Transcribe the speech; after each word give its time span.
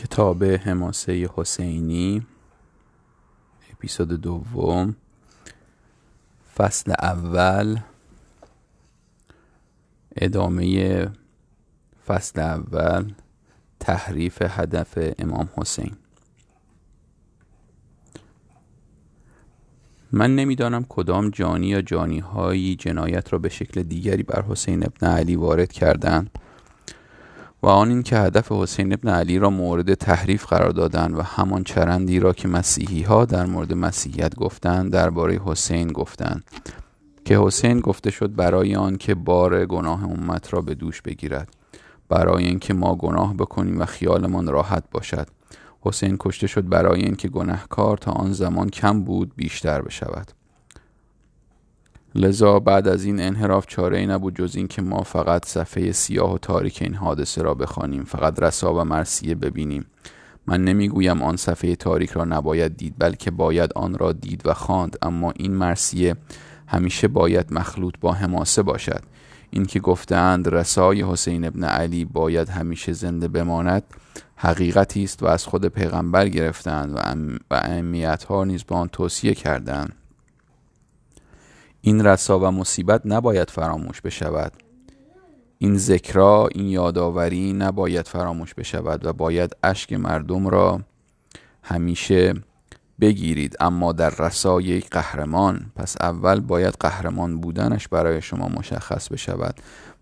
کتاب 0.00 0.44
حماسه 0.44 1.30
حسینی 1.36 2.26
اپیزود 3.72 4.08
دوم 4.08 4.96
فصل 6.56 6.92
اول 6.92 7.78
ادامه 10.16 11.08
فصل 12.06 12.40
اول 12.40 13.12
تحریف 13.80 14.42
هدف 14.42 14.98
امام 15.18 15.48
حسین. 15.56 15.92
من 20.12 20.36
نمی‌دانم 20.36 20.86
کدام 20.88 21.30
جانی 21.30 21.66
یا 21.66 21.82
جانی 21.82 22.18
هایی 22.18 22.76
جنایت 22.76 23.32
را 23.32 23.38
به 23.38 23.48
شکل 23.48 23.82
دیگری 23.82 24.22
بر 24.22 24.42
حسین 24.42 24.86
ابن 24.86 25.06
علی 25.06 25.36
وارد 25.36 25.72
کردند. 25.72 26.30
و 27.62 27.66
آن 27.66 27.88
این 27.88 28.02
که 28.02 28.16
هدف 28.16 28.52
حسین 28.52 28.92
ابن 28.92 29.08
علی 29.08 29.38
را 29.38 29.50
مورد 29.50 29.94
تحریف 29.94 30.46
قرار 30.46 30.70
دادند 30.70 31.18
و 31.18 31.22
همان 31.22 31.64
چرندی 31.64 32.20
را 32.20 32.32
که 32.32 32.48
مسیحی 32.48 33.02
ها 33.02 33.24
در 33.24 33.46
مورد 33.46 33.72
مسیحیت 33.72 34.34
گفتند 34.34 34.92
درباره 34.92 35.40
حسین 35.44 35.88
گفتند. 35.88 36.44
که 37.24 37.38
حسین 37.38 37.80
گفته 37.80 38.10
شد 38.10 38.34
برای 38.34 38.76
آن 38.76 38.96
که 38.96 39.14
بار 39.14 39.66
گناه 39.66 40.04
امت 40.04 40.54
را 40.54 40.60
به 40.60 40.74
دوش 40.74 41.02
بگیرد. 41.02 41.48
برای 42.08 42.44
اینکه 42.44 42.74
ما 42.74 42.94
گناه 42.94 43.34
بکنیم 43.34 43.80
و 43.80 43.84
خیالمان 43.84 44.48
راحت 44.48 44.84
باشد. 44.90 45.28
حسین 45.80 46.16
کشته 46.20 46.46
شد 46.46 46.68
برای 46.68 47.02
اینکه 47.02 47.28
گناهکار 47.28 47.96
تا 47.96 48.12
آن 48.12 48.32
زمان 48.32 48.68
کم 48.68 49.04
بود 49.04 49.32
بیشتر 49.36 49.82
بشود. 49.82 50.39
لذا 52.14 52.60
بعد 52.60 52.88
از 52.88 53.04
این 53.04 53.20
انحراف 53.20 53.66
چاره 53.66 53.98
ای 53.98 54.06
نبود 54.06 54.36
جز 54.36 54.56
اینکه 54.56 54.82
ما 54.82 55.02
فقط 55.02 55.46
صفحه 55.46 55.92
سیاه 55.92 56.34
و 56.34 56.38
تاریک 56.38 56.82
این 56.82 56.94
حادثه 56.94 57.42
را 57.42 57.54
بخوانیم 57.54 58.04
فقط 58.04 58.42
رسا 58.42 58.74
و 58.74 58.84
مرسیه 58.84 59.34
ببینیم. 59.34 59.86
من 60.46 60.64
نمی‌گویم 60.64 61.22
آن 61.22 61.36
صفحه 61.36 61.76
تاریک 61.76 62.10
را 62.10 62.24
نباید 62.24 62.76
دید 62.76 62.94
بلکه 62.98 63.30
باید 63.30 63.72
آن 63.72 63.98
را 63.98 64.12
دید 64.12 64.42
و 64.44 64.54
خواند. 64.54 64.96
اما 65.02 65.32
این 65.36 65.52
مرسیه 65.52 66.16
همیشه 66.66 67.08
باید 67.08 67.52
مخلوط 67.52 67.94
با 68.00 68.12
حماسه 68.12 68.62
باشد. 68.62 69.02
اینکه 69.50 69.80
گفتند 69.80 70.48
رسای 70.48 71.02
حسین 71.02 71.44
ابن 71.44 71.64
علی 71.64 72.04
باید 72.04 72.48
همیشه 72.48 72.92
زنده 72.92 73.28
بماند 73.28 73.82
حقیقتی 74.36 75.04
است 75.04 75.22
و 75.22 75.26
از 75.26 75.46
خود 75.46 75.66
پیغمبر 75.66 76.28
گرفتند 76.28 76.94
و 77.50 77.54
اهمیت 77.54 78.24
ها 78.24 78.44
نیز 78.44 78.64
با 78.68 78.76
آن 78.76 78.88
توصیه 78.88 79.34
کردند 79.34 79.99
این 81.82 82.06
رسا 82.06 82.38
و 82.38 82.50
مصیبت 82.50 83.02
نباید 83.04 83.50
فراموش 83.50 84.00
بشود. 84.00 84.52
این 85.58 85.78
ذکرا 85.78 86.48
این 86.52 86.68
یادآوری 86.68 87.52
نباید 87.52 88.08
فراموش 88.08 88.54
بشود 88.54 89.06
و 89.06 89.12
باید 89.12 89.56
اشک 89.62 89.92
مردم 89.92 90.48
را 90.48 90.80
همیشه 91.62 92.34
بگیرید. 93.00 93.56
اما 93.60 93.92
در 93.92 94.10
رسای 94.10 94.64
یک 94.64 94.90
قهرمان 94.90 95.72
پس 95.76 95.96
اول 96.00 96.40
باید 96.40 96.74
قهرمان 96.80 97.40
بودنش 97.40 97.88
برای 97.88 98.22
شما 98.22 98.48
مشخص 98.48 99.08
بشود 99.08 99.54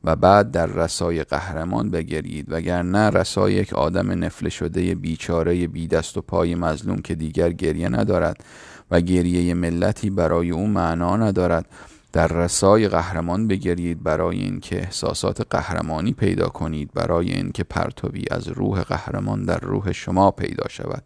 و 0.05 0.17
بعد 0.17 0.51
در 0.51 0.67
رسای 0.67 1.25
قهرمان 1.25 1.91
بگرید 1.91 2.47
وگرنه 2.48 3.11
رسای 3.11 3.53
یک 3.55 3.73
آدم 3.73 4.25
نفله 4.25 4.48
شده 4.48 4.95
بیچاره 4.95 5.67
بی 5.67 5.87
دست 5.87 6.17
و 6.17 6.20
پای 6.20 6.55
مظلوم 6.55 6.98
که 6.98 7.15
دیگر 7.15 7.53
گریه 7.53 7.89
ندارد. 7.89 8.45
و 8.91 9.00
گریه 9.00 9.55
ملتی 9.55 10.11
برای 10.11 10.50
او 10.50 10.67
معنا 10.67 11.17
ندارد. 11.17 11.67
در 12.12 12.27
رسای 12.27 12.89
قهرمان 12.89 13.48
بگرید 13.48 14.03
برای 14.03 14.39
اینکه 14.39 14.78
احساسات 14.78 15.47
قهرمانی 15.50 16.12
پیدا 16.12 16.48
کنید 16.48 16.91
برای 16.95 17.33
اینکه 17.33 17.64
پرتوی 17.64 18.25
از 18.30 18.48
روح 18.48 18.83
قهرمان 18.83 19.45
در 19.45 19.58
روح 19.58 19.92
شما 19.92 20.30
پیدا 20.30 20.69
شود. 20.69 21.03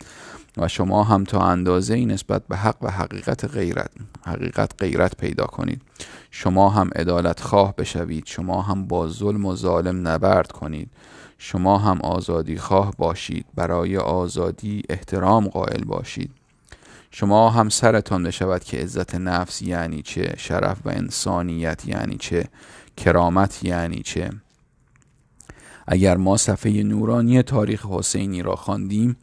و 0.56 0.69
شما 0.69 1.05
هم 1.05 1.24
تا 1.24 1.41
اندازه 1.41 1.94
ای 1.94 2.06
نسبت 2.06 2.42
به 2.48 2.56
حق 2.56 2.77
و 2.83 2.91
حقیقت 2.91 3.45
غیرت 3.45 3.90
حقیقت 4.27 4.73
غیرت 4.78 5.17
پیدا 5.17 5.45
کنید. 5.45 5.83
شما 6.30 6.70
هم 6.70 6.90
عدالت 6.96 7.40
خواه 7.40 7.77
بشوید. 7.77 8.23
شما 8.27 8.62
هم 8.62 8.86
با 8.86 9.08
ظلم 9.08 9.45
و 9.45 9.57
ظالم 9.57 10.08
نبرد 10.08 10.52
کنید. 10.52 10.90
شما 11.39 11.78
هم 11.78 12.01
آزادی 12.01 12.57
خواه 12.57 12.92
باشید. 12.98 13.46
برای 13.55 13.96
آزادی 13.96 14.83
احترام 14.89 15.48
قائل 15.48 15.84
باشید. 15.84 16.30
شما 17.14 17.50
هم 17.50 17.68
سرتان 17.68 18.23
بشود 18.23 18.64
که 18.64 18.78
عزت 18.78 19.14
نفس 19.14 19.62
یعنی 19.62 20.02
چه؟ 20.02 20.34
شرف 20.39 20.78
و 20.84 20.89
انسانیت 20.89 21.86
یعنی 21.86 22.17
چه؟ 22.17 22.48
کرامت 22.96 23.64
یعنی 23.64 24.02
چه؟ 24.02 24.30
اگر 25.86 26.17
ما 26.17 26.36
صفحه 26.36 26.83
نورانی 26.83 27.42
تاریخ 27.42 27.86
حسینی 27.86 28.42
را 28.42 28.56
خواندیم 28.56 29.17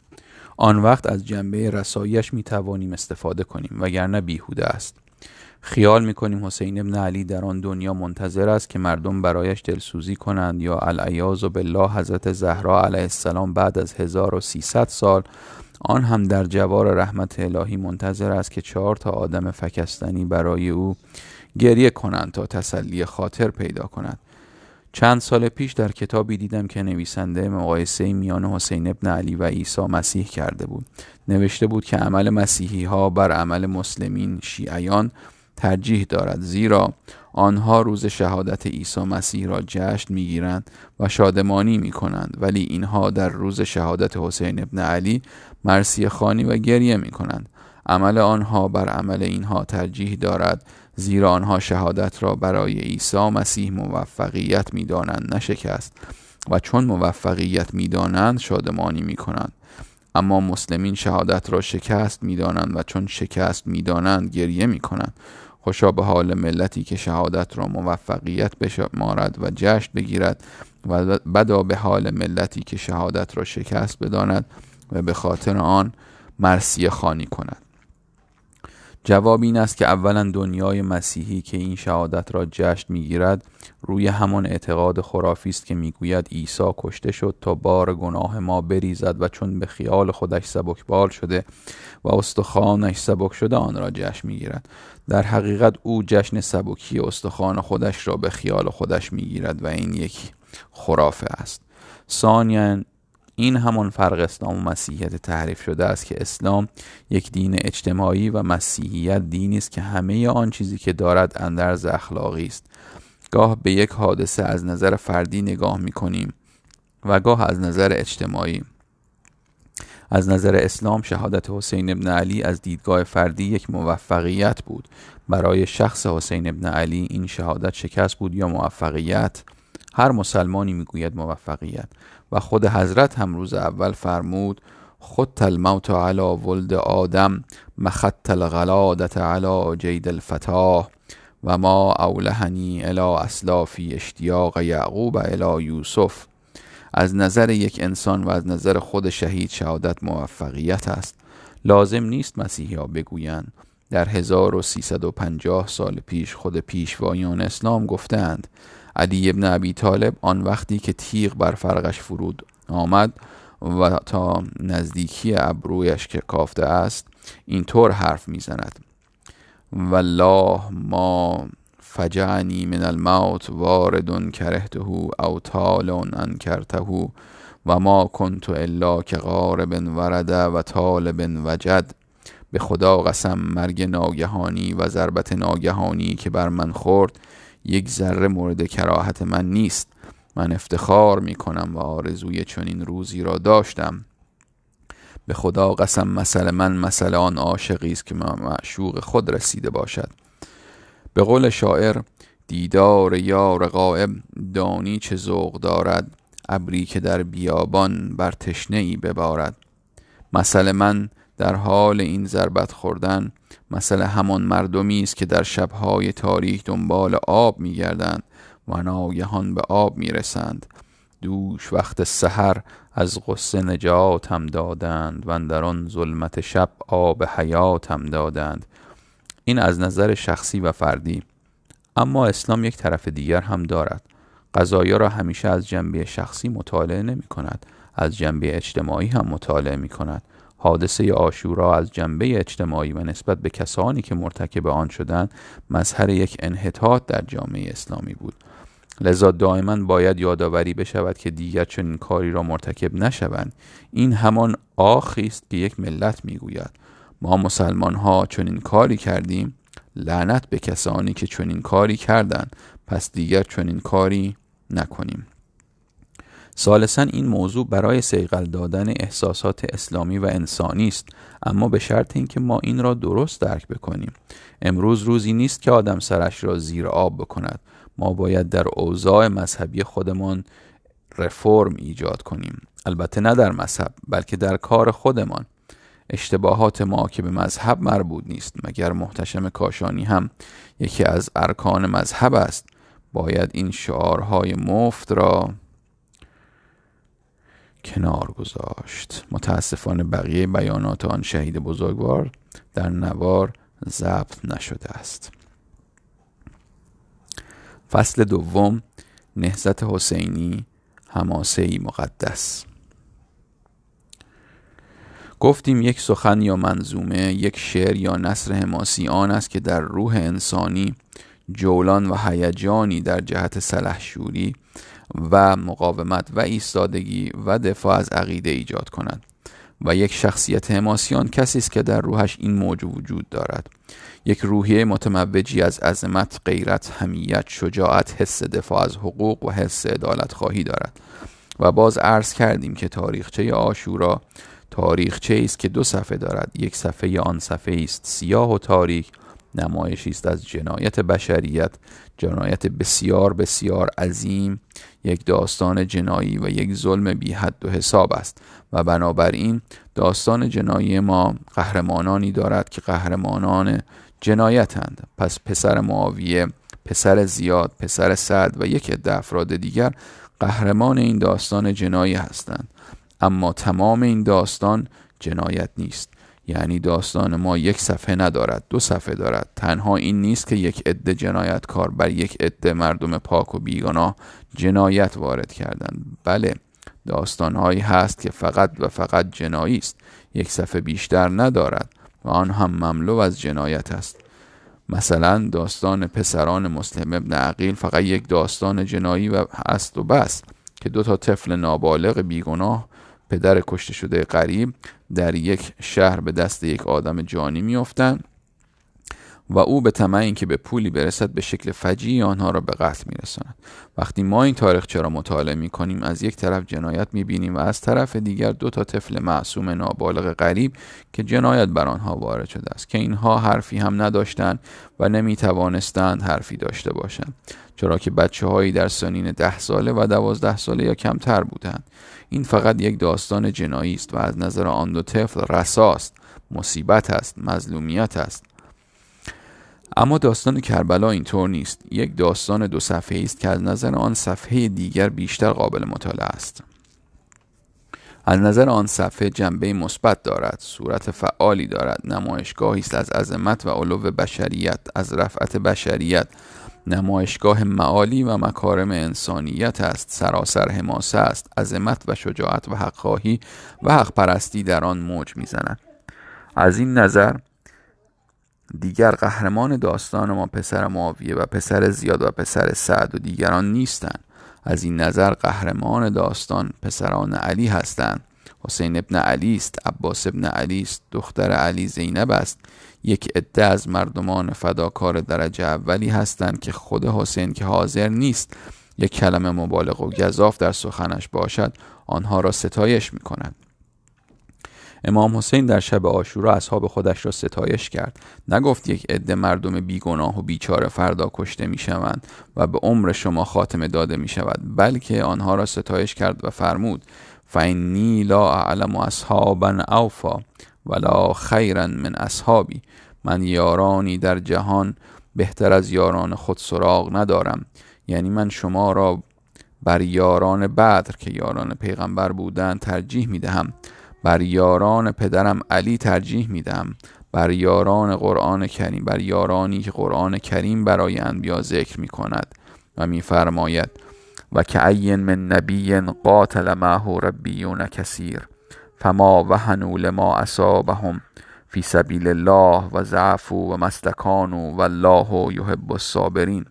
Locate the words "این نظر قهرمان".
474.84-476.10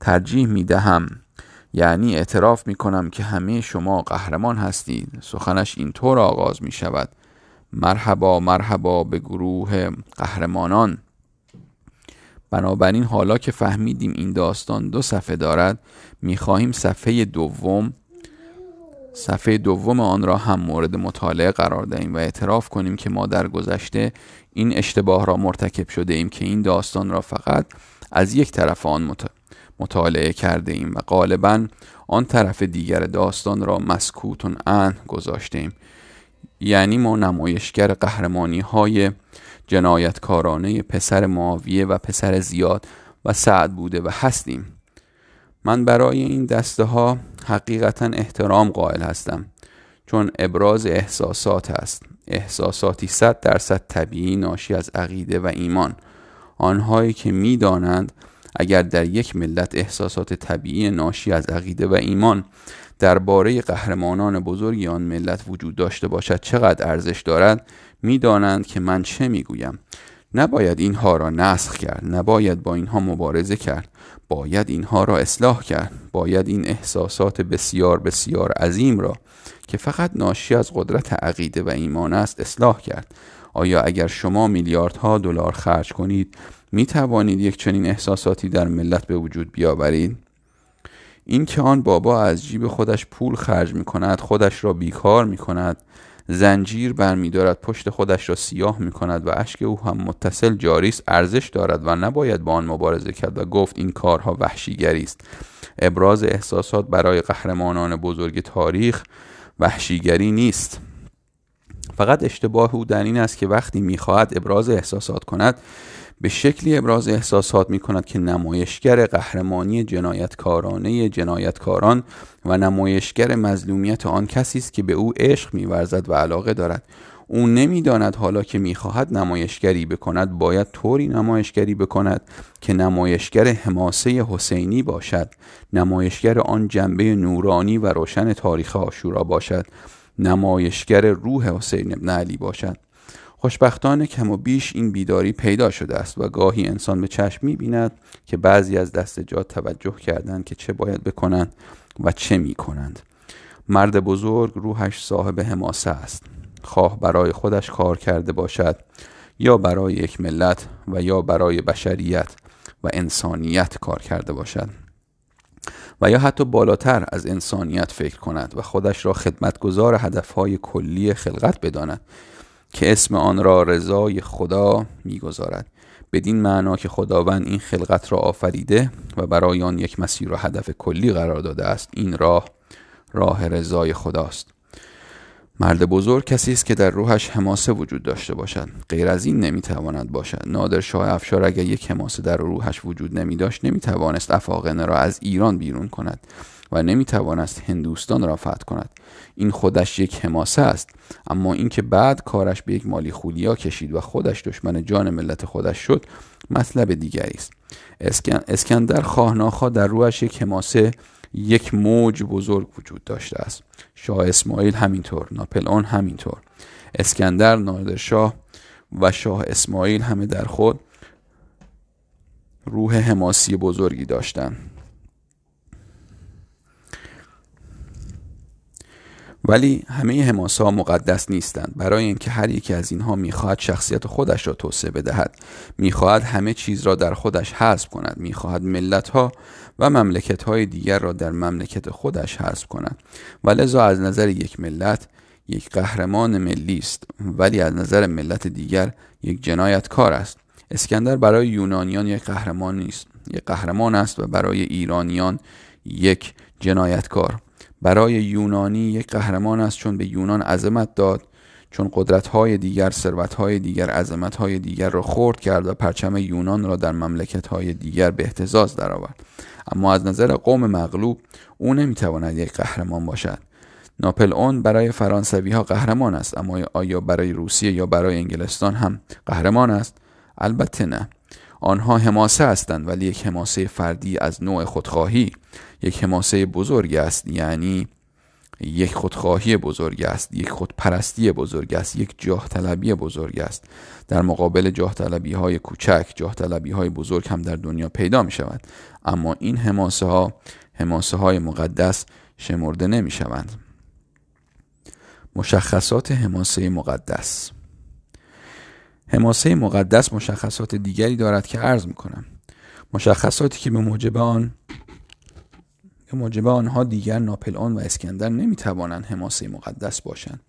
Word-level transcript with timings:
ترجیح 0.00 0.46
می 0.46 0.64
دهم 0.64 1.08
یعنی 1.72 2.16
اعتراف 2.16 2.66
می 2.66 2.74
کنم 2.74 3.10
که 3.10 3.22
همه 3.22 3.60
شما 3.60 4.02
قهرمان 4.02 4.56
هستید. 4.56 5.18
سخنش 5.20 5.78
اینطور 5.78 6.18
آغاز 6.18 6.62
می 6.62 6.72
شود. 6.72 7.08
مرحبا 7.72 8.40
مرحبا 8.40 9.04
به 9.04 9.18
گروه 9.18 9.90
قهرمانان. 10.16 10.98
بنابراین 12.54 13.04
حالا 13.04 13.38
که 13.38 13.52
فهمیدیم 13.52 14.12
این 14.16 14.32
داستان 14.32 14.88
دو 14.88 15.02
صفحه 15.02 15.36
دارد 15.36 15.78
خواهیم 16.36 16.72
صفحه 16.72 17.24
دوم 17.24 17.92
صفحه 19.14 19.58
دوم 19.58 20.00
آن 20.00 20.22
را 20.22 20.36
هم 20.36 20.60
مورد 20.60 20.96
مطالعه 20.96 21.50
قرار 21.50 21.84
دهیم 21.84 22.14
و 22.14 22.16
اعتراف 22.16 22.68
کنیم 22.68 22.96
که 22.96 23.10
ما 23.10 23.26
در 23.26 23.48
گذشته 23.48 24.12
این 24.52 24.76
اشتباه 24.76 25.26
را 25.26 25.36
مرتکب 25.36 25.88
شده 25.88 26.14
ایم 26.14 26.28
که 26.28 26.44
این 26.44 26.62
داستان 26.62 27.10
را 27.10 27.20
فقط 27.20 27.66
از 28.12 28.34
یک 28.34 28.50
طرف 28.50 28.86
آن 28.86 29.16
مطالعه 29.78 30.32
کرده 30.32 30.72
ایم 30.72 30.94
و 30.94 31.00
غالبا 31.06 31.66
آن 32.08 32.24
طرف 32.24 32.62
دیگر 32.62 33.00
داستان 33.00 33.60
را 33.64 33.78
مسکوتون 33.78 34.56
ان 34.66 34.96
گذاشته 35.08 35.58
ایم. 35.58 35.72
یعنی 36.60 36.98
ما 36.98 37.16
نمایشگر 37.16 37.94
قهرمانی 37.94 38.60
های 38.60 39.10
جنایتکارانه 39.66 40.82
پسر 40.82 41.26
معاویه 41.26 41.86
و 41.86 41.98
پسر 41.98 42.40
زیاد 42.40 42.86
و 43.24 43.32
سعد 43.32 43.76
بوده 43.76 44.00
و 44.00 44.10
هستیم. 44.12 44.66
من 45.64 45.84
برای 45.84 46.22
این 46.22 46.46
دسته 46.46 46.84
ها 46.84 47.18
حقیقتا 47.46 48.06
احترام 48.06 48.68
قائل 48.70 49.02
هستم 49.02 49.44
چون 50.06 50.30
ابراز 50.38 50.86
احساسات 50.86 51.70
است. 51.70 52.02
احساساتی 52.28 53.06
صد 53.06 53.40
درصد 53.40 53.82
طبیعی 53.88 54.36
ناشی 54.36 54.74
از 54.74 54.90
عقیده 54.94 55.38
و 55.38 55.46
ایمان. 55.46 55.96
آنهایی 56.58 57.12
که 57.12 57.32
می‌دانند 57.32 58.12
اگر 58.56 58.82
در 58.82 59.04
یک 59.04 59.36
ملت 59.36 59.74
احساسات 59.74 60.34
طبیعی 60.34 60.90
ناشی 60.90 61.32
از 61.32 61.46
عقیده 61.46 61.86
و 61.86 61.94
ایمان 61.94 62.44
درباره 62.98 63.60
قهرمانان 63.60 64.40
بزرگی 64.40 64.86
آن 64.86 65.02
ملت 65.02 65.44
وجود 65.48 65.76
داشته 65.76 66.08
باشد 66.08 66.40
چقدر 66.40 66.88
ارزش 66.88 67.22
دارد 67.22 67.66
می‌دانند 68.02 68.66
که 68.66 68.80
من 68.80 69.02
چه 69.02 69.28
می‌گویم. 69.28 69.78
نباید 70.34 70.80
اینها 70.80 71.16
را 71.16 71.30
نسخ 71.30 71.76
کرد 71.76 72.02
نباید 72.10 72.62
با 72.62 72.74
اینها 72.74 73.00
مبارزه 73.00 73.56
کرد 73.56 73.88
باید 74.28 74.70
اینها 74.70 75.04
را 75.04 75.18
اصلاح 75.18 75.62
کرد 75.62 75.92
باید 76.12 76.48
این 76.48 76.68
احساسات 76.68 77.40
بسیار 77.40 77.98
بسیار 77.98 78.52
عظیم 78.52 79.00
را 79.00 79.12
که 79.68 79.76
فقط 79.76 80.10
ناشی 80.14 80.54
از 80.54 80.70
قدرت 80.74 81.12
عقیده 81.12 81.62
و 81.62 81.68
ایمان 81.68 82.12
است 82.12 82.40
اصلاح 82.40 82.80
کرد. 82.80 83.14
آیا 83.52 83.80
اگر 83.80 84.06
شما 84.06 84.48
میلیاردها 84.48 85.18
دلار 85.18 85.52
خرج 85.52 85.92
کنید 85.92 86.34
می 86.72 86.86
توانید 86.86 87.40
یک 87.40 87.56
چنین 87.56 87.86
احساساتی 87.86 88.48
در 88.48 88.68
ملت 88.68 89.06
به 89.06 89.16
وجود 89.16 89.52
بیاورید؟ 89.52 90.16
اینکه 91.26 91.62
آن 91.62 91.82
بابا 91.82 92.22
از 92.22 92.44
جیب 92.46 92.68
خودش 92.68 93.06
پول 93.06 93.34
خرج 93.34 93.74
می 93.74 93.84
کند 93.84 94.20
خودش 94.20 94.64
را 94.64 94.72
بیکار 94.72 95.24
می 95.24 95.36
کند 95.36 95.76
زنجیر 96.28 96.92
برمیدارد 96.92 97.60
پشت 97.60 97.90
خودش 97.90 98.28
را 98.28 98.34
سیاه 98.34 98.78
می 98.78 98.90
کند 98.90 99.26
و 99.26 99.30
اشک 99.34 99.62
او 99.62 99.80
هم 99.80 99.96
متصل 99.96 100.54
جاری 100.54 100.88
است 100.88 101.02
ارزش 101.08 101.48
دارد 101.48 101.86
و 101.86 101.96
نباید 101.96 102.44
با 102.44 102.52
آن 102.52 102.66
مبارزه 102.66 103.12
کرد 103.12 103.38
و 103.38 103.44
گفت 103.44 103.78
این 103.78 103.92
کارها 103.92 104.36
وحشیگری 104.40 105.02
است. 105.02 105.20
ابراز 105.78 106.24
احساسات 106.24 106.86
برای 106.86 107.20
قهرمانان 107.20 107.96
بزرگ 107.96 108.40
تاریخ 108.40 109.02
وحشیگری 109.60 110.32
نیست. 110.32 110.80
فقط 111.96 112.24
اشتباه 112.24 112.74
او 112.74 112.84
در 112.84 113.04
این 113.04 113.16
است 113.16 113.38
که 113.38 113.46
وقتی 113.46 113.80
می‌خواهد 113.80 114.32
ابراز 114.36 114.68
احساسات 114.68 115.24
کند 115.24 115.56
به 116.20 116.28
شکلی 116.28 116.76
ابراز 116.76 117.08
احساسات 117.08 117.70
می 117.70 117.78
کند 117.78 118.04
که 118.04 118.18
نمایشگر 118.18 119.06
قهرمانی 119.06 119.84
جنایتکارانه 119.84 121.08
جنایتکاران 121.08 122.02
و 122.44 122.58
نمایشگر 122.58 123.34
مظلومیت 123.34 124.06
آن 124.06 124.26
کسی 124.26 124.58
است 124.58 124.72
که 124.72 124.82
به 124.82 124.92
او 124.92 125.12
عشق 125.16 125.54
میورزد 125.54 126.08
و 126.08 126.14
علاقه 126.14 126.54
دارد. 126.54 126.82
او 127.28 127.46
نمی‌داند 127.46 128.16
حالا 128.16 128.42
که 128.42 128.58
می‌خواهد 128.58 129.18
نمایشگری 129.18 129.86
بکند 129.86 130.38
باید 130.38 130.66
طوری 130.72 131.08
نمایشگری 131.08 131.74
بکند 131.74 132.20
که 132.60 132.72
نمایشگر 132.72 133.46
حماسه 133.46 134.24
حسینی 134.28 134.82
باشد 134.82 135.28
نمایشگر 135.72 136.38
آن 136.38 136.68
جنبه 136.68 137.14
نورانی 137.14 137.78
و 137.78 137.86
روشن 137.86 138.32
تاریخ 138.32 138.76
آشورا 138.76 139.22
باشد. 139.22 139.66
نمایشگر 140.18 141.06
روح 141.06 141.56
حسین 141.56 141.92
ابن 141.92 142.08
علی 142.08 142.36
باشد. 142.36 142.76
خوشبختانه 143.36 144.06
کم 144.06 144.30
و 144.30 144.36
بیش 144.36 144.76
این 144.76 144.92
بیداری 144.92 145.32
پیدا 145.32 145.70
شده 145.70 145.96
است 145.96 146.18
و 146.18 146.28
گاهی 146.28 146.66
انسان 146.66 147.00
به 147.00 147.08
چشم 147.08 147.46
می 147.46 147.56
بیند 147.56 147.92
که 148.26 148.36
بعضی 148.36 148.78
از 148.78 148.92
دستجات 148.92 149.48
توجه 149.48 149.96
کردند 149.96 150.44
که 150.44 150.54
چه 150.54 150.72
باید 150.72 151.04
بکنند 151.04 151.54
و 152.00 152.12
چه 152.12 152.38
می 152.38 152.54
کنند 152.54 153.00
مرد 153.68 154.00
بزرگ 154.00 154.52
روحش 154.54 155.04
صاحب 155.04 155.40
حماسه 155.40 155.90
است. 155.90 156.22
خواه 156.62 157.00
برای 157.00 157.32
خودش 157.32 157.70
کار 157.70 157.98
کرده 157.98 158.32
باشد 158.32 158.76
یا 159.38 159.58
برای 159.58 159.94
یک 159.94 160.20
ملت 160.20 160.68
و 160.88 161.02
یا 161.02 161.22
برای 161.22 161.60
بشریت 161.60 162.36
و 162.84 162.90
انسانیت 162.92 163.78
کار 163.78 164.02
کرده 164.02 164.32
باشد. 164.32 164.83
و 166.00 166.10
یا 166.10 166.18
حتی 166.18 166.44
بالاتر 166.44 167.04
از 167.12 167.26
انسانیت 167.26 167.92
فکر 167.92 168.18
کند 168.18 168.54
و 168.56 168.62
خودش 168.62 169.06
را 169.06 169.12
خدمتگزار 169.12 169.94
هدفهای 169.94 170.58
کلی 170.62 171.14
خلقت 171.14 171.60
بداند 171.60 172.00
که 172.72 172.92
اسم 172.92 173.14
آن 173.14 173.44
را 173.44 173.62
رضای 173.62 174.20
خدا 174.20 174.86
می‌گذارد. 175.04 175.66
بدین 176.12 176.42
معنا 176.42 176.76
که 176.76 176.88
خداوند 176.88 177.46
این 177.46 177.58
خلقت 177.58 178.12
را 178.12 178.18
آفریده 178.18 178.90
و 179.16 179.26
برای 179.26 179.62
آن 179.62 179.78
یک 179.78 180.00
مسیر 180.00 180.32
و 180.32 180.36
هدف 180.36 180.70
کلی 180.70 181.12
قرار 181.12 181.40
داده 181.40 181.64
است 181.64 181.88
این 181.92 182.18
راه 182.18 182.44
راه 183.12 183.48
رضای 183.48 183.92
خداست. 183.92 184.53
مرد 185.60 185.84
بزرگ 185.84 186.24
کسی 186.24 186.52
است 186.52 186.66
که 186.66 186.74
در 186.74 186.90
روحش 186.90 187.30
حماسه 187.30 187.72
وجود 187.72 188.02
داشته 188.02 188.34
باشد. 188.34 188.68
غیر 188.88 189.08
از 189.08 189.24
این 189.24 189.40
نمی‌تواند 189.40 190.12
باشد. 190.12 190.42
نادر 190.46 190.80
شاه 190.80 191.08
افشار 191.08 191.44
اگر 191.44 191.64
یک 191.64 191.90
حماسه 191.90 192.22
در 192.22 192.36
روحش 192.36 192.84
وجود 192.84 193.18
نمی 193.18 193.36
داشت 193.36 193.64
نمی 193.64 193.80
توانست 193.80 194.30
افاقنه 194.30 194.86
را 194.86 194.96
از 194.96 195.18
ایران 195.22 195.58
بیرون 195.58 195.88
کند 195.88 196.20
و 196.72 196.82
نمی 196.82 197.04
توانست 197.04 197.62
هندوستان 197.66 198.22
را 198.26 198.36
فتح 198.36 198.64
کند. 198.66 198.90
این 199.34 199.50
خودش 199.50 199.98
یک 199.98 200.24
حماسه 200.24 200.62
است 200.62 200.90
اما 201.30 201.52
اینکه 201.52 201.82
بعد 201.82 202.22
کارش 202.24 202.62
به 202.62 202.74
یک 202.74 202.86
مالی 202.86 203.10
خولیا 203.10 203.54
کشید 203.54 203.94
و 203.94 204.00
خودش 204.00 204.42
دشمن 204.42 204.84
جان 204.84 205.10
ملت 205.10 205.44
خودش 205.44 205.78
شد 205.78 206.06
مطلب 206.50 206.94
دیگری 206.94 207.34
است. 207.34 207.52
اسکندر 208.48 209.02
خواه 209.02 209.70
در 209.70 209.86
روحش 209.86 210.22
یک 210.22 210.42
حماسه 210.42 210.90
یک 211.34 211.74
موج 211.74 212.22
بزرگ 212.22 212.68
وجود 212.78 213.04
داشته 213.04 213.40
است. 213.40 213.62
شاه 213.94 214.28
اسماعیل 214.28 214.74
همینطور 214.74 215.28
ناپلئون 215.30 215.84
همینطور. 215.84 216.40
اسکندر 216.98 217.56
نادرشاه 217.56 218.34
و 219.00 219.12
شاه 219.12 219.42
اسماعیل 219.46 220.02
همه 220.02 220.26
در 220.26 220.44
خود 220.44 220.80
روح 222.66 222.96
حماسی 222.96 223.56
بزرگی 223.56 224.04
داشتند. 224.04 224.70
ولی 229.48 229.84
همه 229.88 230.24
حماسه 230.24 230.64
ها 230.64 230.70
مقدس 230.70 231.30
نیستند. 231.30 231.72
برای 231.76 232.04
اینکه 232.04 232.30
هر 232.30 232.50
یکی 232.50 232.74
از 232.74 232.92
اینها 232.92 233.16
می‌خواهد 233.16 233.60
شخصیت 233.60 234.06
خودش 234.06 234.46
را 234.46 234.52
توسعه 234.52 234.90
بدهد. 234.90 235.36
می‌خواهد 235.78 236.22
همه 236.22 236.54
چیز 236.54 236.82
را 236.82 236.94
در 236.94 237.14
خودش 237.14 237.52
حذف 237.52 237.88
کند. 237.88 238.14
می‌خواهد 238.16 238.62
ملت 238.62 239.08
ها 239.08 239.32
و 239.78 239.90
مملکت 239.90 240.42
های 240.42 240.66
دیگر 240.66 240.98
را 240.98 241.12
در 241.12 241.30
مملکت 241.30 241.90
خودش 241.90 242.36
حذف 242.36 242.66
کند. 242.66 242.98
و 243.44 243.50
لذا 243.50 243.84
از 243.84 244.00
نظر 244.00 244.28
یک 244.28 244.60
ملت 244.60 245.08
یک 245.48 245.70
قهرمان 245.70 246.38
ملی 246.38 246.78
است. 246.78 247.04
ولی 247.20 247.60
از 247.60 247.74
نظر 247.74 248.06
ملت 248.06 248.46
دیگر 248.46 248.92
یک 249.22 249.42
جنایتکار 249.42 250.12
است. 250.12 250.38
اسکندر 250.70 251.16
برای 251.16 251.48
یونانیان 251.48 252.06
یک 252.06 252.24
قهرمان 252.24 252.78
نیست. 252.78 253.06
یک 253.30 253.42
قهرمان 253.46 253.94
است 253.94 254.18
و 254.18 254.26
برای 254.26 254.62
ایرانیان 254.62 255.40
یک 255.84 256.34
جنایتکار. 256.60 257.40
برای 257.82 258.12
یونانی 258.12 258.78
یک 258.78 259.06
قهرمان 259.06 259.60
است 259.60 259.78
چون 259.78 259.96
به 259.96 260.06
یونان 260.06 260.42
عظمت 260.42 260.94
داد 260.94 261.22
چون 261.70 261.90
قدرت‌های 261.92 262.58
دیگر 262.58 262.90
ثروت‌های 262.90 263.58
دیگر 263.58 263.90
عظمت‌های 263.90 264.58
دیگر 264.58 264.90
را 264.90 265.02
خورد 265.02 265.40
کرد 265.40 265.66
و 265.66 265.74
پرچم 265.74 266.16
یونان 266.16 266.64
را 266.64 266.76
در 266.76 266.92
مملکت‌های 266.92 267.74
دیگر 267.74 268.10
به 268.10 268.24
احتزاز 268.24 268.76
درآورد. 268.76 269.20
اما 269.72 269.94
از 269.94 270.06
نظر 270.06 270.34
قوم 270.34 270.66
مغلوب 270.66 271.20
او 271.58 271.74
نمی‌تواند 271.74 272.38
یک 272.38 272.52
قهرمان 272.52 273.06
باشد. 273.06 273.38
ناپل 274.00 274.32
اون 274.32 274.62
برای 274.62 274.92
فرانسوی 274.92 275.52
ها 275.52 275.62
قهرمان 275.62 276.14
است 276.14 276.38
اما 276.38 276.58
آیا 276.72 277.00
برای 277.00 277.32
روسیه 277.32 277.72
یا 277.72 277.86
برای 277.86 278.16
انگلستان 278.16 278.74
هم 278.74 279.00
قهرمان 279.26 279.70
است؟ 279.70 279.96
البته 280.38 280.86
نه. 280.86 281.08
آنها 281.60 281.98
حماسه 281.98 282.46
هستند 282.46 282.88
ولی 282.88 283.06
یک 283.06 283.26
حماسه 283.26 283.66
فردی 283.66 284.18
از 284.18 284.42
نوع 284.42 284.64
خودخواهی. 284.64 285.32
یک 285.82 286.04
حماسه 286.04 286.46
بزرگ 286.46 286.94
است 286.94 287.28
یعنی 287.28 287.88
یک 288.60 288.94
خودخواهی 288.94 289.56
بزرگ 289.56 290.02
است 290.02 290.34
یک 290.34 290.50
خودپرستی 290.50 291.32
بزرگ 291.32 291.74
است 291.74 291.96
یک 291.96 292.14
جاه 292.18 292.48
طلبی 292.48 292.94
بزرگ 292.94 293.40
است. 293.40 293.64
در 294.08 294.22
مقابل 294.22 294.70
جاه 294.70 294.94
طلبی 294.94 295.32
های 295.32 295.58
کوچک 295.58 296.12
جاه 296.16 296.34
طلبی 296.34 296.70
های 296.70 296.88
بزرگ 296.88 297.28
هم 297.28 297.42
در 297.42 297.56
دنیا 297.56 297.88
پیدا 297.88 298.22
می 298.22 298.32
شود 298.32 298.60
اما 299.04 299.36
این 299.38 299.56
حماسه 299.56 300.06
ها 300.06 300.32
حماسه 300.72 301.16
های 301.16 301.38
مقدس 301.38 302.06
شمرده 302.36 302.86
نمی 302.86 303.10
شوند 303.10 303.52
مشخصات 305.36 306.12
حماسه 306.12 306.68
مقدس. 306.68 307.50
حماسه 309.06 309.54
مقدس 309.54 310.12
مشخصات 310.12 310.74
دیگری 310.74 311.16
دارد 311.16 311.46
که 311.46 311.58
عرض 311.58 311.86
می 311.86 311.94
کنم 311.94 312.24
مشخصاتی 312.92 313.58
که 313.58 313.70
به 313.70 313.78
موجب 313.78 314.16
آن 314.16 314.50
به 316.14 316.20
موجب 316.20 316.46
آنها 316.46 316.84
دیگر 316.84 317.18
ناپلئون 317.18 317.72
و 317.72 317.78
اسکندر 317.78 318.28
نمی 318.28 318.56
توانند 318.56 319.04
حماسه 319.04 319.48
مقدس 319.48 320.00
باشند. 320.00 320.40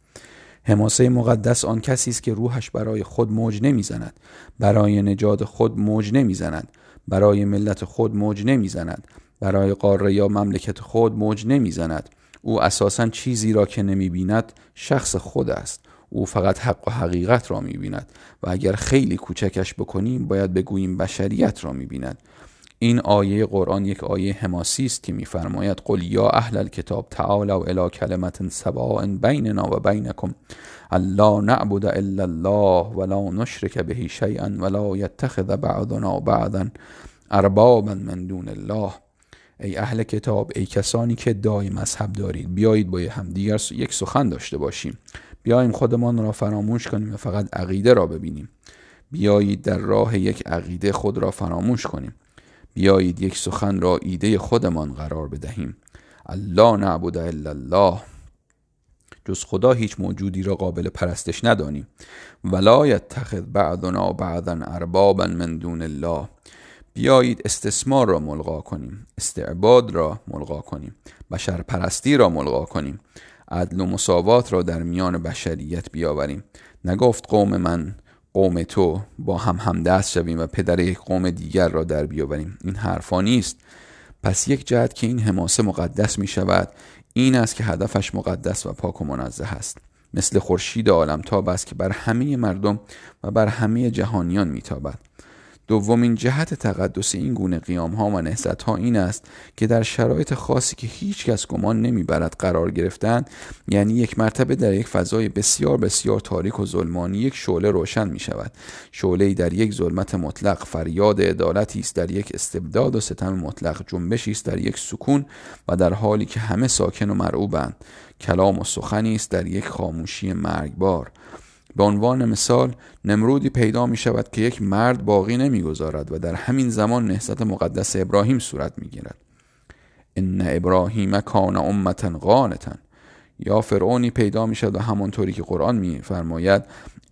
حماسه 0.63 1.10
مقدس 1.10 1.65
آن 1.65 1.82
کسی 1.82 2.10
است 2.10 2.23
که 2.23 2.34
روحش 2.34 2.71
برای 2.71 3.04
خود 3.04 3.32
موج 3.32 3.60
نمی‌زند 3.63 4.13
برای 4.60 5.01
نجات 5.01 5.43
خود 5.43 5.80
موج 5.80 6.13
نمی‌زند 6.13 6.67
برای 7.08 7.45
ملت 7.45 7.86
خود 7.86 8.15
موج 8.15 8.45
نمی‌زند 8.45 9.08
برای 9.39 9.73
قاره 9.73 10.13
یا 10.13 10.28
مملکت 10.28 10.80
خود 10.80 11.13
موج 11.13 11.47
نمی‌زند. 11.47 12.10
او 12.41 12.62
اساسا 12.62 13.08
چیزی 13.08 13.54
را 13.54 13.65
که 13.65 13.84
نمی 13.84 14.10
بیند 14.10 14.54
شخص 14.73 15.15
خود 15.15 15.49
است. 15.49 15.86
او 16.10 16.25
فقط 16.25 16.60
حق 16.60 16.88
و 16.88 16.91
حقیقت 16.91 17.51
را 17.51 17.60
می 17.60 17.73
بیند 17.73 18.08
و 18.43 18.49
اگر 18.49 18.73
خیلی 18.73 19.17
کوچکش 19.17 19.73
بکنیم 19.73 20.28
باید 20.28 20.54
بگوییم 20.54 20.97
بشریت 20.97 21.65
را 21.65 21.73
می 21.73 21.86
بیند 21.86 22.17
این 22.86 23.00
آیه 23.00 23.45
قرآن 23.45 23.86
یک 23.86 24.04
آیه 24.04 24.34
حماسی 24.34 24.86
است 24.86 25.04
که 25.04 25.13
میفرماید 25.13 25.82
قل 25.86 26.04
یا 26.04 26.30
اهل 26.30 26.58
الکتاب 26.58 27.08
تعالوا 27.10 27.63
الی 27.63 27.89
کلمت 27.89 28.50
سواء 28.50 29.06
بیننا 29.06 29.76
و 29.76 29.80
بینکم 29.80 30.36
الا 30.91 31.41
نعبد 31.41 31.86
الا 31.86 32.24
الله 32.24 32.95
ولا 32.95 33.30
نشرک 33.30 33.78
به 33.78 34.08
شیئا 34.08 34.52
ولا 34.60 34.98
یتخذ 34.98 35.43
بعضنا 35.43 36.19
بعضا 36.19 36.65
اربابا 37.32 37.93
من 37.93 38.28
دون 38.28 38.48
الله. 38.50 38.91
ای 39.60 39.78
اهل 39.78 40.04
کتاب 40.04 40.52
ای 40.56 40.65
کسانی 40.65 41.15
که 41.15 41.34
دای 41.34 41.69
مذهب 41.69 42.13
دارید 42.13 42.56
بیایید 42.56 42.91
با 42.91 43.00
هم 43.12 43.30
دیگر 43.30 43.62
یک 43.71 43.93
سخن 43.93 44.30
داشته 44.30 44.58
باشیم. 44.58 44.98
بیاییم 45.43 45.71
خودمان 45.71 46.17
را 46.17 46.32
فراموش 46.32 46.88
کنیم 46.88 47.13
و 47.13 47.17
فقط 47.17 47.56
عقیده 47.56 47.93
را 47.93 48.06
ببینیم. 48.06 48.50
بیایید 49.12 49.62
در 49.62 49.78
راه 49.78 50.19
یک 50.19 50.48
عقیده 50.48 50.91
خود 50.91 51.17
را 51.17 51.32
فراموش 51.32 51.86
کنیم. 51.86 52.13
بیایید 52.75 53.21
یک 53.21 53.38
سخن 53.38 53.81
را 53.81 53.99
ایده 54.01 54.38
خودمان 54.38 54.93
قرار 54.93 55.27
بدهیم. 55.27 55.77
الله 56.25 56.77
نعبد 56.77 57.17
الا 57.17 57.49
الله. 57.49 58.01
جز 59.25 59.43
خدا 59.43 59.73
هیچ 59.73 59.99
موجودی 59.99 60.43
را 60.43 60.55
قابل 60.55 60.89
پرستش 60.89 61.43
ندانیم 61.43 61.88
ولا 62.43 62.88
یتخذ 62.88 63.41
بعضنا 63.41 64.13
بعضا 64.13 64.51
اربابا 64.51 65.27
من 65.27 65.57
دون 65.57 65.81
الله. 65.81 66.29
بیایید 66.93 67.41
استثمار 67.45 68.07
را 68.07 68.19
ملغا 68.19 68.61
کنیم 68.61 69.07
استعباد 69.17 69.91
را 69.91 70.19
ملغا 70.27 70.61
کنیم 70.61 70.95
بشر 71.31 71.61
پرستی 71.61 72.17
را 72.17 72.29
ملغا 72.29 72.65
کنیم 72.65 72.99
عدل 73.51 73.79
و 73.79 73.85
مساوات 73.85 74.53
را 74.53 74.61
در 74.61 74.83
میان 74.83 75.23
بشریت 75.23 75.91
بیاوریم. 75.91 76.43
نگفت 76.85 77.29
قوم 77.29 77.57
من 77.57 77.95
قوم 78.36 78.63
تو 78.63 79.02
با 79.19 79.38
هم 79.38 79.58
همدست 79.58 80.12
شویم 80.12 80.39
و 80.39 80.48
پدر 80.48 80.80
یک 80.80 80.98
قوم 80.98 81.30
دیگر 81.30 81.69
را 81.69 81.84
در 81.84 82.06
بیاوریم. 82.06 82.58
این 82.63 82.76
حرفا 82.76 83.21
نیست. 83.21 83.58
پس 84.24 84.48
یک 84.48 84.67
جهت 84.67 84.93
که 84.93 85.08
این 85.08 85.19
حماسه 85.19 85.63
مقدس 85.63 86.19
می 86.19 86.28
شود 86.28 86.67
این 87.13 87.36
است 87.36 87.56
که 87.56 87.63
هدفش 87.63 88.15
مقدس 88.15 88.65
و 88.65 88.74
پاک 88.74 89.02
و 89.02 89.06
منزه 89.06 89.45
است. 89.45 89.78
مثل 90.13 90.39
خورشید 90.39 90.89
عالمتاب 90.89 91.50
است 91.50 91.65
که 91.65 91.76
بر 91.76 91.91
همه 91.91 92.38
مردم 92.38 92.80
و 93.24 93.32
بر 93.32 93.48
همه 93.48 93.91
جهانیان 93.91 94.48
میتابد 94.48 95.00
دومین 95.67 96.15
جهت 96.15 96.54
تقدس 96.54 97.15
این 97.15 97.34
گونه 97.34 97.60
قیام 97.60 97.91
ها 97.91 98.06
و 98.06 98.21
نهزت 98.21 98.62
ها 98.62 98.75
این 98.75 98.97
است 98.97 99.25
که 99.58 99.67
در 99.67 99.84
شرایط 99.84 100.34
خاصی 100.34 100.75
که 100.75 100.88
هیچ 100.88 101.25
کس 101.25 101.47
گمان 101.47 101.82
نمی‌برد 101.82 102.36
قرار 102.39 102.71
گرفتن 102.71 103.25
یعنی 103.67 103.93
یک 103.93 104.19
مرتبه 104.19 104.56
در 104.56 104.73
یک 104.73 104.88
فضای 104.88 105.30
بسیار 105.30 105.78
بسیار 105.78 106.19
تاریک 106.19 106.60
و 106.60 106.65
ظلمانی 106.65 107.17
یک 107.17 107.36
شعله 107.36 107.71
روشن 107.71 108.08
می 108.08 108.19
شود 108.19 108.51
شعله 108.91 109.34
در 109.34 109.54
یک 109.54 109.73
ظلمت 109.73 110.15
مطلق 110.15 110.65
فریاد 110.65 111.21
عدالتی 111.21 111.80
است 111.80 111.95
در 111.95 112.12
یک 112.12 112.32
استبداد 112.34 112.95
و 112.95 112.99
ستم 112.99 113.34
مطلق 113.34 113.82
جنبشی 113.88 114.32
است 114.32 114.45
در 114.45 114.58
یک 114.58 114.78
سکون 114.78 115.25
و 115.67 115.75
در 115.75 115.93
حالی 115.93 116.25
که 116.25 116.39
همه 116.39 116.67
ساکن 116.67 117.10
و 117.10 117.13
مرعوبند. 117.13 117.75
کلام 118.21 118.60
و 118.60 118.63
سخنی 118.63 119.15
است 119.15 119.32
در 119.32 119.47
یک 119.47 119.65
خاموشی 119.67 120.34
مرگبار. 120.34 121.12
به 121.75 121.83
عنوان 121.83 122.25
مثال 122.25 122.75
نمرودی 123.05 123.49
پیدا 123.49 123.85
می 123.85 123.97
شود 123.97 124.29
که 124.31 124.41
یک 124.41 124.61
مرد 124.61 125.05
باقی 125.05 125.38
نمی‌گذارد 125.38 126.11
و 126.11 126.19
در 126.19 126.33
همین 126.33 126.69
زمان 126.69 127.07
نهضت 127.07 127.41
مقدس 127.41 127.95
ابراهیم 127.95 128.39
صورت 128.39 128.73
می 128.77 128.88
گیرد. 128.88 129.17
ان 130.15 130.43
ابراهیم 130.45 131.21
کان 131.21 131.57
امتا 131.57 132.09
قانتا 132.09 132.71
یا 133.39 133.61
فرعونی 133.61 134.09
پیدا 134.09 134.45
می 134.45 134.55
شود 134.55 134.75
و 134.75 134.79
همانطوری 134.79 135.33
که 135.33 135.43
قرآن 135.43 135.75
می 135.75 135.99
فرماید 136.03 136.63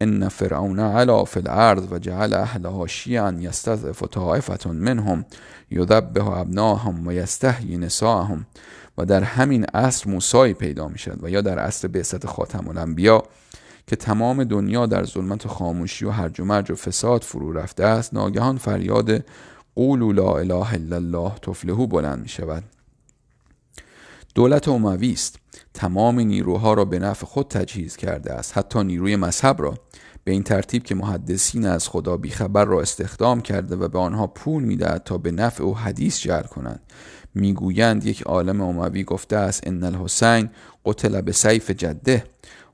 ان 0.02 0.30
فرعون 0.30 0.80
علا 0.80 1.24
فی 1.24 1.40
الارض 1.40 1.92
و 1.92 2.00
جعل 2.00 2.34
اهلها 2.34 2.88
شیعا 2.88 3.36
یستضعف 3.40 4.04
طائفه 4.04 4.70
منهم 4.72 5.26
یذبح 5.72 6.28
ابناهم 6.28 7.08
و 7.08 7.12
یستحیی 7.12 7.78
نساءهم. 7.78 8.46
و 8.98 9.06
در 9.06 9.24
همین 9.24 9.66
عصر 9.66 10.10
موسایی 10.10 10.54
پیدا 10.54 10.88
می 10.88 11.00
شود 11.00 11.24
و 11.24 11.30
یا 11.30 11.42
در 11.42 11.60
عصر 11.60 11.88
بعثت 11.88 12.26
خاتم 12.28 12.68
الانبیا 12.68 13.24
که 13.88 13.96
تمام 13.96 14.44
دنیا 14.44 14.86
در 14.86 15.04
ظلمت 15.04 15.46
و 15.46 15.50
خاموشی 15.50 16.06
و 16.06 16.10
هرج 16.10 16.40
و 16.40 16.46
مرج 16.46 16.72
و 16.72 16.76
فساد 16.76 17.22
فرو 17.22 17.54
رفته 17.54 17.86
است 17.86 18.14
ناگهان 18.14 18.58
فریاد 18.58 19.26
قولوا 19.76 20.12
لا 20.12 20.38
اله 20.38 20.74
الا 20.74 20.96
الله 20.96 21.32
تفلحو 21.42 21.88
بلند 21.88 22.20
می 22.20 22.30
شود 22.30 22.64
دولت 24.36 24.68
اموی 24.68 25.12
است. 25.12 25.40
تمام 25.74 26.20
نیروها 26.20 26.74
را 26.74 26.86
به 26.86 27.00
نفع 27.00 27.26
خود 27.26 27.48
تجهیز 27.48 27.96
کرده 27.96 28.34
است. 28.34 28.58
حتی 28.58 28.84
نیروی 28.84 29.16
مذهب 29.16 29.62
را. 29.62 29.74
به 30.24 30.32
این 30.32 30.44
ترتیب 30.44 30.84
که 30.84 30.96
محدثین 30.96 31.66
از 31.66 31.90
خدا 31.90 32.18
بیخبر 32.18 32.66
را 32.66 32.82
استخدام 32.82 33.42
کرده 33.42 33.76
و 33.76 33.88
به 33.88 34.00
آنها 34.00 34.28
پول 34.28 34.64
می‌دهد 34.64 35.04
تا 35.04 35.18
به 35.18 35.32
نفع 35.32 35.64
او 35.64 35.78
حدیث 35.78 36.20
جر 36.20 36.44
کنند. 36.44 36.80
می‌گویند 37.36 38.06
یک 38.06 38.22
عالم 38.22 38.62
اموی 38.62 39.04
گفته 39.04 39.36
است 39.36 39.68
ان 39.68 39.84
الحسین 39.84 40.50
قتل 40.86 41.22
به 41.22 41.32
سیف 41.32 41.72
جده 41.72 42.24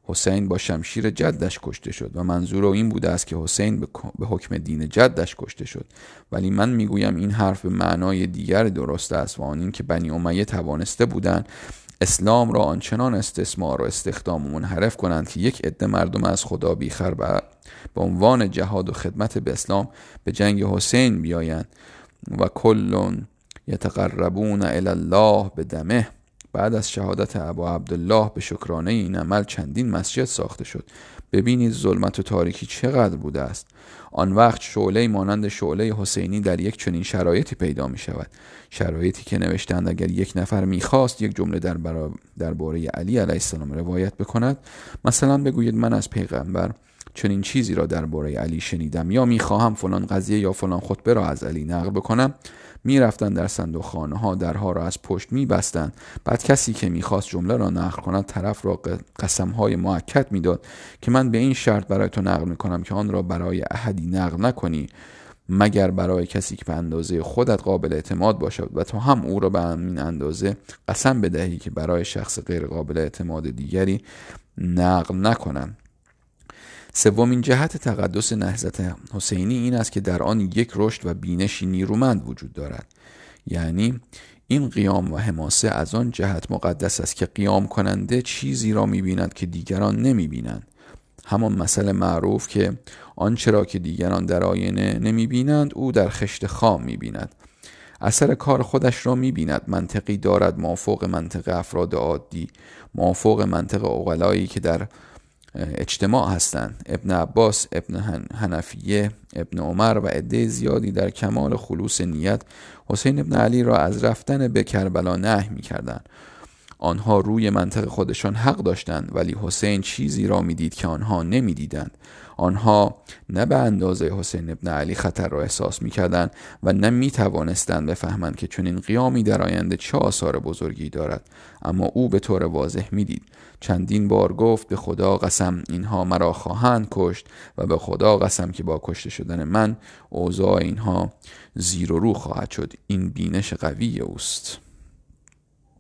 حسین 0.10 0.48
با 0.48 0.58
شمشیر 0.58 1.10
جدش 1.10 1.60
کشته 1.64 1.92
شد 1.92 2.12
و 2.16 2.24
منظور 2.24 2.66
او 2.66 2.74
این 2.74 2.90
بوده 2.90 3.10
است 3.10 3.28
که 3.28 3.38
حسین 3.38 3.80
به 4.20 4.26
حکم 4.26 4.58
دین 4.58 4.90
جدش 4.90 5.36
کشته 5.38 5.66
شد. 5.66 5.86
ولی 6.32 6.50
من 6.50 6.70
می‌گویم 6.70 7.16
این 7.16 7.32
حرف 7.32 7.62
به 7.62 7.70
معنای 7.70 8.28
دیگر 8.28 8.64
درست 8.64 9.14
است 9.14 9.40
و 9.40 9.44
آن 9.44 9.60
این 9.60 9.72
که 9.72 9.84
بنی 9.84 10.10
امیه 10.10 10.46
توانسته 10.46 11.06
بودند 11.06 11.50
اسلام 12.02 12.52
را 12.52 12.62
آنچنان 12.62 13.16
استثمار 13.16 13.82
و 13.82 13.86
استخدام 13.86 14.46
و 14.46 14.50
منحرف 14.50 14.98
کنند 14.98 15.30
که 15.30 15.40
یک 15.40 15.66
عده 15.66 15.86
مردم 15.86 16.24
از 16.24 16.46
خدا 16.46 16.76
بیخر 16.76 17.14
و 17.20 17.42
به 17.94 18.02
عنوان 18.02 18.52
جهاد 18.52 18.90
و 18.90 18.94
خدمت 18.94 19.38
به 19.38 19.52
اسلام 19.52 19.90
به 20.24 20.32
جنگ 20.32 20.64
حسین 20.64 21.22
بیایند 21.22 21.68
و 22.38 22.48
کلون 22.48 23.28
یتقربون 23.68 24.62
الی 24.62 24.88
الله 24.88 25.52
به 25.56 25.64
دمه. 25.64 26.08
بعد 26.54 26.76
از 26.76 26.92
شهادت 26.92 27.36
ابا 27.36 27.76
عبدالله 27.76 28.32
به 28.36 28.42
شکرانه 28.42 28.92
این 28.92 29.16
عمل 29.16 29.44
چندین 29.44 29.90
مسجد 29.90 30.24
ساخته 30.24 30.64
شد. 30.64 30.84
ببینید 31.34 31.72
ظلمت 31.72 32.20
و 32.20 32.24
تاریکی 32.24 32.66
چقدر 32.66 33.16
بوده 33.16 33.42
است. 33.42 33.68
آن 34.12 34.32
وقت 34.32 34.62
شعله 34.62 35.08
مانند 35.08 35.48
شعله 35.48 35.96
حسینی 35.96 36.42
در 36.42 36.60
یک 36.60 36.78
چنین 36.78 37.04
شرایطی 37.04 37.56
پیدا 37.56 37.88
می 37.88 37.98
شود 37.98 38.28
شرایطی 38.70 39.24
که 39.24 39.38
نوشتند 39.38 39.90
اگر 39.90 40.12
یک 40.12 40.34
نفر 40.36 40.66
می‌خواست 40.66 41.22
یک 41.22 41.36
جمله 41.36 41.60
در 41.60 41.78
درباره 42.40 42.88
علی 42.88 43.18
علیه 43.18 43.34
السلام 43.34 43.74
روایت 43.74 44.18
بکند 44.18 44.58
مثلا 45.06 45.38
بگوید 45.38 45.76
من 45.76 45.94
از 45.94 46.10
پیغمبر 46.10 46.72
چنین 47.14 47.42
چیزی 47.42 47.76
را 47.76 47.86
درباره 47.86 48.34
علی 48.34 48.62
شنیدم 48.62 49.12
یا 49.12 49.26
می‌خواهم 49.26 49.74
فلان 49.74 50.06
قضیه 50.06 50.40
یا 50.40 50.52
فلان 50.52 50.80
خطبه 50.80 51.14
را 51.14 51.28
از 51.28 51.44
علی 51.44 51.64
نقل 51.64 51.90
بکنم 51.90 52.34
می‌رفتند 52.84 53.36
در 53.36 53.48
صندوق 53.48 53.84
خانه 53.84 54.18
ها 54.18 54.36
درها 54.36 54.72
را 54.72 54.86
از 54.86 55.02
پشت 55.02 55.32
میبستند. 55.32 55.94
بعد 56.26 56.44
کسی 56.44 56.74
که 56.74 56.90
می‌خواست 56.90 57.30
جمله 57.30 57.58
را 57.58 57.70
نقل 57.70 58.02
کند 58.02 58.26
طرف 58.26 58.66
را 58.66 58.82
قسم 59.20 59.50
های 59.50 59.76
معکد 59.76 60.32
می‌داد 60.32 60.66
که 61.02 61.12
من 61.12 61.32
به 61.32 61.38
این 61.38 61.54
شرط 61.54 61.88
برای 61.88 62.10
تو 62.10 62.22
نقل 62.22 62.50
می‌کنم 62.50 62.84
که 62.84 62.96
آن 62.96 63.10
را 63.10 63.22
برای 63.22 63.64
احدی 63.72 64.08
نقل 64.08 64.46
نکنی 64.46 64.88
مگر 65.50 65.92
برای 65.92 66.26
کسی 66.26 66.56
که 66.56 66.66
به 66.66 66.74
اندازه 66.74 67.24
خودت 67.24 67.64
قابل 67.64 67.94
اعتماد 67.94 68.40
باشد 68.40 68.70
و 68.74 68.84
تو 68.84 69.00
هم 69.00 69.26
او 69.26 69.40
را 69.40 69.50
به 69.50 69.62
همین 69.62 70.00
اندازه 70.00 70.58
قسم 70.88 71.22
بدهی 71.22 71.58
که 71.58 71.70
برای 71.72 72.06
شخص 72.06 72.40
غیر 72.40 72.68
قابل 72.68 72.98
اعتماد 72.98 73.50
دیگری 73.50 74.02
نقل 74.58 75.28
نکنند. 75.28 75.78
سومین 76.94 77.42
جهت 77.42 77.78
تقدس 77.78 78.34
نهضت 78.34 78.82
حسینی 79.14 79.58
این 79.58 79.74
است 79.74 79.92
که 79.92 80.00
در 80.00 80.24
آن 80.24 80.40
یک 80.40 80.72
رشد 80.76 81.06
و 81.06 81.14
بینشی 81.14 81.66
نیرومند 81.66 82.30
وجود 82.30 82.54
دارد. 82.54 82.86
یعنی 83.48 84.00
این 84.48 84.70
قیام 84.70 85.14
و 85.14 85.18
حماسه 85.18 85.70
از 85.70 85.96
آن 85.96 86.12
جهت 86.12 86.52
مقدس 86.52 87.00
است 87.00 87.16
که 87.16 87.26
قیام 87.26 87.68
کننده 87.68 88.22
چیزی 88.22 88.74
را 88.74 88.86
می‌بیند 88.86 89.34
که 89.34 89.46
دیگران 89.46 90.02
نمی‌بینند. 90.02 90.68
همان 91.26 91.54
مسئله 91.54 91.92
معروف 91.92 92.48
که 92.48 92.80
آنچه 93.16 93.52
را 93.52 93.66
که 93.66 93.80
دیگران 93.80 94.26
در 94.26 94.44
آینه 94.44 95.00
نمی‌بینند 95.00 95.72
او 95.76 95.92
در 95.92 96.10
خشت 96.10 96.48
خام 96.48 96.84
می‌بیند. 96.84 97.36
اثر 98.02 98.36
کار 98.36 98.62
خودش 98.62 99.06
را 99.06 99.16
می‌بیند. 99.16 99.62
منطقی 99.68 100.18
دارد 100.18 100.60
مافوق 100.60 101.06
منطق 101.06 101.58
افراد 101.58 101.96
عادی 101.96 102.48
مافوق 102.96 103.42
منطق 103.42 103.86
اغلایی 103.86 104.48
که 104.48 104.60
در 104.60 104.88
اجتماع 105.56 106.32
هستند 106.32 106.84
ابن 106.86 107.12
عباس 107.12 107.68
ابن 107.72 108.26
حنفیه 108.36 109.12
ابن 109.36 109.60
عمر 109.60 109.98
و 110.04 110.08
عده 110.08 110.48
زیادی 110.48 110.92
در 110.92 111.10
کمال 111.10 111.58
خلوص 111.58 112.02
نیت 112.02 112.42
حسین 112.86 113.20
ابن 113.20 113.34
علی 113.36 113.64
را 113.64 113.78
از 113.78 114.04
رفتن 114.04 114.48
به 114.48 114.64
کربلا 114.64 115.16
نه 115.16 115.50
می 115.50 115.62
کردن. 115.62 116.00
آنها 116.80 117.20
روی 117.20 117.50
منطق 117.50 117.86
خودشان 117.86 118.36
حق 118.36 118.58
داشتند 118.58 119.12
ولی 119.14 119.36
حسین 119.42 119.82
چیزی 119.82 120.28
را 120.28 120.42
می‌دید 120.42 120.74
که 120.74 120.88
آنها 120.88 121.24
نمی‌دیدند 121.24 121.92
آنها 122.40 122.96
نه 123.30 123.46
به 123.46 123.56
اندازه 123.56 124.16
حسین 124.20 124.50
ابن 124.50 124.68
علی 124.68 124.96
خطر 124.96 125.28
را 125.28 125.42
احساس 125.42 125.82
می‌کردند 125.82 126.32
و 126.64 126.74
نه 126.74 126.90
می 126.90 127.12
توانستند 127.12 127.90
بفهمند 127.90 128.36
که 128.36 128.48
چنین 128.48 128.80
قیامی 128.80 129.24
در 129.24 129.42
آینده 129.42 129.78
چه 129.78 129.98
آثار 129.98 130.40
بزرگی 130.40 130.90
دارد. 130.90 131.30
اما 131.62 131.86
او 131.86 132.10
به 132.10 132.20
طور 132.20 132.44
واضح 132.44 132.88
می‌دید. 132.92 133.22
چندین 133.60 134.08
بار 134.08 134.34
گفت 134.34 134.68
به 134.68 134.76
خدا 134.76 135.18
قسم 135.18 135.64
اینها 135.70 136.04
مرا 136.04 136.34
خواهند 136.34 136.88
کشت 136.92 137.28
و 137.58 137.66
به 137.66 137.78
خدا 137.78 138.18
قسم 138.18 138.52
که 138.52 138.64
با 138.64 138.82
کشته 138.84 139.10
شدن 139.10 139.44
من 139.44 139.78
اوضاع 140.10 140.56
اینها 140.56 141.14
زیر 141.56 141.92
و 141.92 142.00
رو 142.00 142.14
خواهد 142.14 142.52
شد. 142.52 142.74
این 142.88 143.10
بینش 143.10 143.54
قوی 143.54 144.00
اوست. 144.00 144.69